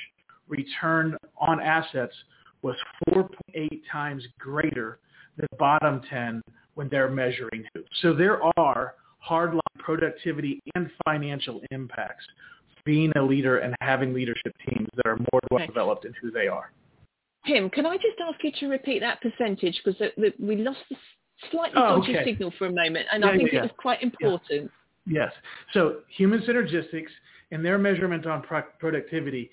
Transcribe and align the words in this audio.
return 0.48 1.16
on 1.38 1.61
assets 1.61 2.14
was 2.62 2.76
4.8 3.11 3.68
times 3.90 4.24
greater 4.38 4.98
than 5.37 5.46
the 5.50 5.56
bottom 5.56 6.00
10 6.11 6.42
when 6.74 6.88
they're 6.88 7.11
measuring 7.11 7.64
who. 7.74 7.82
So 8.02 8.12
there 8.12 8.40
are 8.59 8.94
hardline 9.28 9.61
productivity 9.78 10.61
and 10.74 10.90
financial 11.04 11.61
impacts 11.70 12.24
being 12.85 13.12
a 13.16 13.22
leader 13.22 13.59
and 13.59 13.74
having 13.80 14.14
leadership 14.14 14.54
teams 14.68 14.88
that 14.96 15.06
are 15.06 15.16
more 15.16 15.40
well 15.50 15.66
developed 15.66 16.04
in 16.04 16.12
who 16.20 16.30
they 16.30 16.46
are. 16.46 16.70
Tim, 17.46 17.70
can 17.70 17.87
I 17.87 17.96
just 17.96 18.18
ask 18.20 18.42
you 18.42 18.52
to 18.61 18.68
repeat 18.68 19.00
that 19.00 19.20
percentage 19.20 19.80
because 19.85 20.00
we 20.38 20.56
lost 20.56 20.78
the 20.90 20.96
slightly 21.50 21.80
oh, 21.80 22.00
dodgy 22.00 22.16
okay. 22.16 22.24
signal 22.24 22.52
for 22.59 22.66
a 22.66 22.72
moment, 22.72 23.06
and 23.12 23.22
yeah, 23.22 23.30
I 23.30 23.37
think 23.37 23.52
yeah, 23.52 23.59
it 23.61 23.62
was 23.62 23.70
quite 23.78 24.02
important. 24.02 24.70
Yes. 25.06 25.32
So 25.72 25.98
human 26.09 26.40
synergistics 26.40 27.11
in 27.57 27.62
their 27.62 27.79
measurement 27.79 28.27
on 28.27 28.42
pro- 28.42 28.62
productivity, 28.79 29.51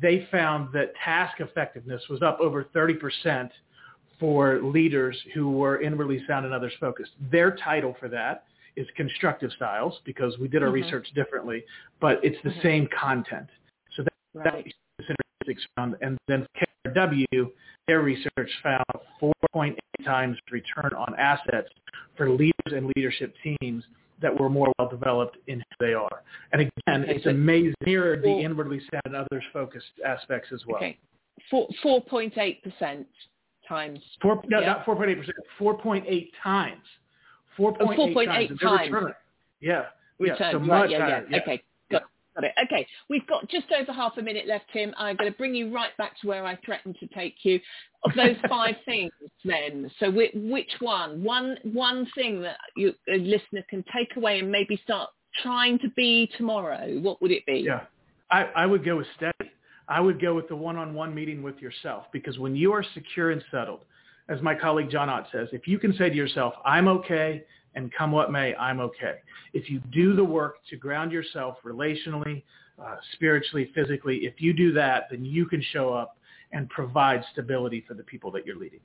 they 0.00 0.26
found 0.30 0.72
that 0.72 0.94
task 1.04 1.40
effectiveness 1.40 2.02
was 2.08 2.22
up 2.22 2.38
over 2.40 2.64
30% 2.74 3.50
for 4.18 4.62
leaders 4.62 5.16
who 5.34 5.50
were 5.50 5.82
inwardly 5.82 6.24
sound 6.26 6.46
and 6.46 6.54
others 6.54 6.72
focused. 6.80 7.10
Their 7.30 7.54
title 7.56 7.94
for 8.00 8.08
that 8.08 8.44
is 8.76 8.86
constructive 8.96 9.50
styles 9.52 10.00
because 10.06 10.38
we 10.38 10.48
did 10.48 10.62
our 10.62 10.68
mm-hmm. 10.68 10.84
research 10.84 11.06
differently, 11.14 11.62
but 12.00 12.24
it's 12.24 12.42
the 12.42 12.50
mm-hmm. 12.50 12.62
same 12.62 12.88
content. 12.98 13.48
So 13.96 14.02
that, 14.02 14.12
right. 14.34 14.74
that 14.98 15.56
found, 15.76 15.96
and 16.00 16.16
then 16.28 16.46
KRW, 16.86 17.50
their 17.86 18.00
research 18.00 18.50
found 18.62 18.84
4.8 19.20 19.76
times 20.04 20.38
return 20.50 20.92
on 20.96 21.14
assets 21.18 21.68
for 22.16 22.30
leaders 22.30 22.72
and 22.72 22.90
leadership 22.96 23.34
teams 23.42 23.84
that 24.22 24.38
were 24.38 24.48
more 24.48 24.72
well 24.78 24.88
developed 24.88 25.36
in 25.46 25.58
who 25.58 25.86
they 25.86 25.94
are. 25.94 26.22
And 26.52 26.62
again, 26.62 27.02
okay, 27.02 27.16
it's 27.16 27.26
amazing 27.26 27.74
mirrored 27.84 28.22
the 28.22 28.40
inwardly 28.40 28.80
sound 28.90 29.02
and 29.04 29.16
others 29.16 29.44
focused 29.52 29.86
aspects 30.06 30.48
as 30.52 30.62
well. 30.66 30.76
Okay. 30.76 30.98
Four 31.50 31.68
four 31.82 32.00
point 32.02 32.38
eight 32.38 32.62
percent 32.62 33.06
times 33.68 34.00
four 34.20 34.42
no, 34.48 34.60
yeah. 34.60 34.66
not 34.66 34.84
four 34.84 34.96
point 34.96 35.10
eight 35.10 35.18
percent, 35.18 35.36
four 35.58 35.78
point 35.78 36.04
eight 36.08 36.32
times. 36.42 36.82
Oh, 37.54 37.56
four 37.56 37.72
point 37.74 38.00
oh, 38.00 38.20
eight 38.20 38.26
times. 38.26 38.60
times. 38.60 38.92
Return. 38.92 39.14
Yeah. 39.60 39.84
Return. 40.18 40.36
Yeah. 40.40 40.52
So 40.52 40.58
right, 40.58 40.66
much 40.66 40.90
yeah, 40.90 41.20
yeah. 41.28 41.38
Okay. 41.38 41.62
Got 42.34 42.44
it. 42.44 42.52
Okay, 42.64 42.86
we've 43.10 43.26
got 43.26 43.48
just 43.48 43.66
over 43.78 43.92
half 43.92 44.16
a 44.16 44.22
minute 44.22 44.46
left, 44.46 44.64
Tim. 44.72 44.94
I'm 44.96 45.16
going 45.16 45.30
to 45.30 45.36
bring 45.36 45.54
you 45.54 45.72
right 45.72 45.94
back 45.98 46.18
to 46.20 46.28
where 46.28 46.46
I 46.46 46.58
threatened 46.64 46.96
to 47.00 47.06
take 47.08 47.34
you. 47.42 47.60
Of 48.04 48.12
those 48.16 48.36
five 48.48 48.74
things, 48.86 49.12
then, 49.44 49.90
so 50.00 50.10
which 50.10 50.70
one? 50.80 51.22
One 51.22 51.56
one 51.62 52.08
thing 52.14 52.40
that 52.42 52.56
you, 52.76 52.94
a 53.12 53.18
listener 53.18 53.64
can 53.68 53.84
take 53.94 54.16
away 54.16 54.38
and 54.38 54.50
maybe 54.50 54.80
start 54.82 55.10
trying 55.42 55.78
to 55.80 55.88
be 55.90 56.30
tomorrow. 56.38 56.98
What 57.00 57.20
would 57.20 57.30
it 57.30 57.44
be? 57.46 57.64
Yeah, 57.66 57.82
I, 58.30 58.44
I 58.56 58.66
would 58.66 58.84
go 58.84 58.96
with 58.96 59.06
steady. 59.16 59.50
I 59.88 60.00
would 60.00 60.20
go 60.20 60.34
with 60.34 60.48
the 60.48 60.56
one-on-one 60.56 61.14
meeting 61.14 61.42
with 61.42 61.58
yourself 61.58 62.04
because 62.12 62.38
when 62.38 62.56
you 62.56 62.72
are 62.72 62.84
secure 62.94 63.30
and 63.30 63.44
settled, 63.50 63.80
as 64.28 64.40
my 64.40 64.54
colleague 64.54 64.90
John 64.90 65.08
Ott 65.08 65.28
says, 65.32 65.48
if 65.52 65.66
you 65.66 65.78
can 65.78 65.92
say 65.94 66.08
to 66.08 66.14
yourself, 66.14 66.54
"I'm 66.64 66.88
okay," 66.88 67.44
and 67.74 67.92
come 67.92 68.12
what 68.12 68.30
may, 68.30 68.54
I'm 68.56 68.80
okay. 68.80 69.16
If 69.52 69.70
you 69.70 69.80
do 69.90 70.14
the 70.14 70.24
work 70.24 70.56
to 70.70 70.76
ground 70.76 71.12
yourself 71.12 71.58
relationally, 71.64 72.42
uh, 72.82 72.96
spiritually, 73.12 73.70
physically. 73.74 74.24
If 74.24 74.40
you 74.40 74.52
do 74.52 74.72
that, 74.72 75.04
then 75.10 75.24
you 75.24 75.46
can 75.46 75.62
show 75.72 75.92
up 75.92 76.16
and 76.52 76.68
provide 76.68 77.22
stability 77.32 77.84
for 77.86 77.94
the 77.94 78.02
people 78.02 78.30
that 78.32 78.46
you're 78.46 78.56
leading. 78.56 78.80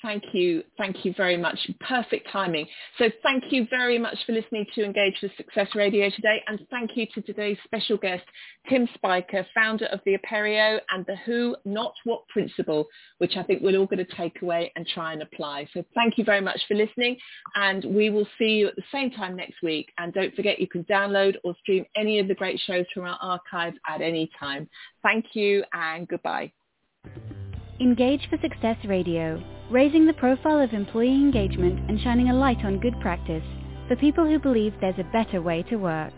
Thank 0.00 0.22
you. 0.32 0.62
Thank 0.76 1.04
you 1.04 1.12
very 1.16 1.36
much. 1.36 1.58
Perfect 1.80 2.28
timing. 2.30 2.68
So 2.98 3.06
thank 3.24 3.44
you 3.50 3.66
very 3.68 3.98
much 3.98 4.16
for 4.26 4.32
listening 4.32 4.64
to 4.76 4.84
Engage 4.84 5.18
for 5.20 5.28
Success 5.36 5.68
Radio 5.74 6.08
today. 6.10 6.40
And 6.46 6.60
thank 6.70 6.96
you 6.96 7.06
to 7.14 7.22
today's 7.22 7.56
special 7.64 7.96
guest, 7.96 8.22
Tim 8.68 8.88
Spiker, 8.94 9.44
founder 9.54 9.86
of 9.86 9.98
the 10.06 10.16
Aperio 10.16 10.78
and 10.90 11.04
the 11.06 11.16
Who 11.26 11.56
Not 11.64 11.94
What 12.04 12.28
principle, 12.28 12.86
which 13.18 13.36
I 13.36 13.42
think 13.42 13.60
we're 13.60 13.76
all 13.76 13.86
going 13.86 14.04
to 14.04 14.16
take 14.16 14.40
away 14.40 14.72
and 14.76 14.86
try 14.86 15.14
and 15.14 15.22
apply. 15.22 15.68
So 15.74 15.82
thank 15.96 16.16
you 16.16 16.22
very 16.22 16.40
much 16.40 16.60
for 16.68 16.74
listening. 16.74 17.16
And 17.56 17.84
we 17.84 18.10
will 18.10 18.28
see 18.38 18.50
you 18.50 18.68
at 18.68 18.76
the 18.76 18.84
same 18.92 19.10
time 19.10 19.34
next 19.34 19.62
week. 19.64 19.90
And 19.98 20.12
don't 20.12 20.34
forget 20.36 20.60
you 20.60 20.68
can 20.68 20.84
download 20.84 21.34
or 21.42 21.56
stream 21.60 21.84
any 21.96 22.20
of 22.20 22.28
the 22.28 22.36
great 22.36 22.60
shows 22.60 22.86
from 22.94 23.02
our 23.02 23.18
archive 23.20 23.74
at 23.88 24.00
any 24.00 24.30
time. 24.38 24.68
Thank 25.02 25.26
you 25.32 25.64
and 25.72 26.06
goodbye. 26.06 26.52
Engage 27.80 28.28
for 28.30 28.38
Success 28.40 28.76
Radio 28.84 29.42
raising 29.70 30.06
the 30.06 30.14
profile 30.14 30.60
of 30.60 30.72
employee 30.72 31.14
engagement 31.14 31.78
and 31.90 32.00
shining 32.00 32.30
a 32.30 32.34
light 32.34 32.64
on 32.64 32.80
good 32.80 32.98
practice 33.00 33.44
for 33.88 33.96
people 33.96 34.24
who 34.24 34.38
believe 34.38 34.72
there's 34.80 34.98
a 34.98 35.12
better 35.12 35.42
way 35.42 35.62
to 35.64 35.76
work. 35.76 36.14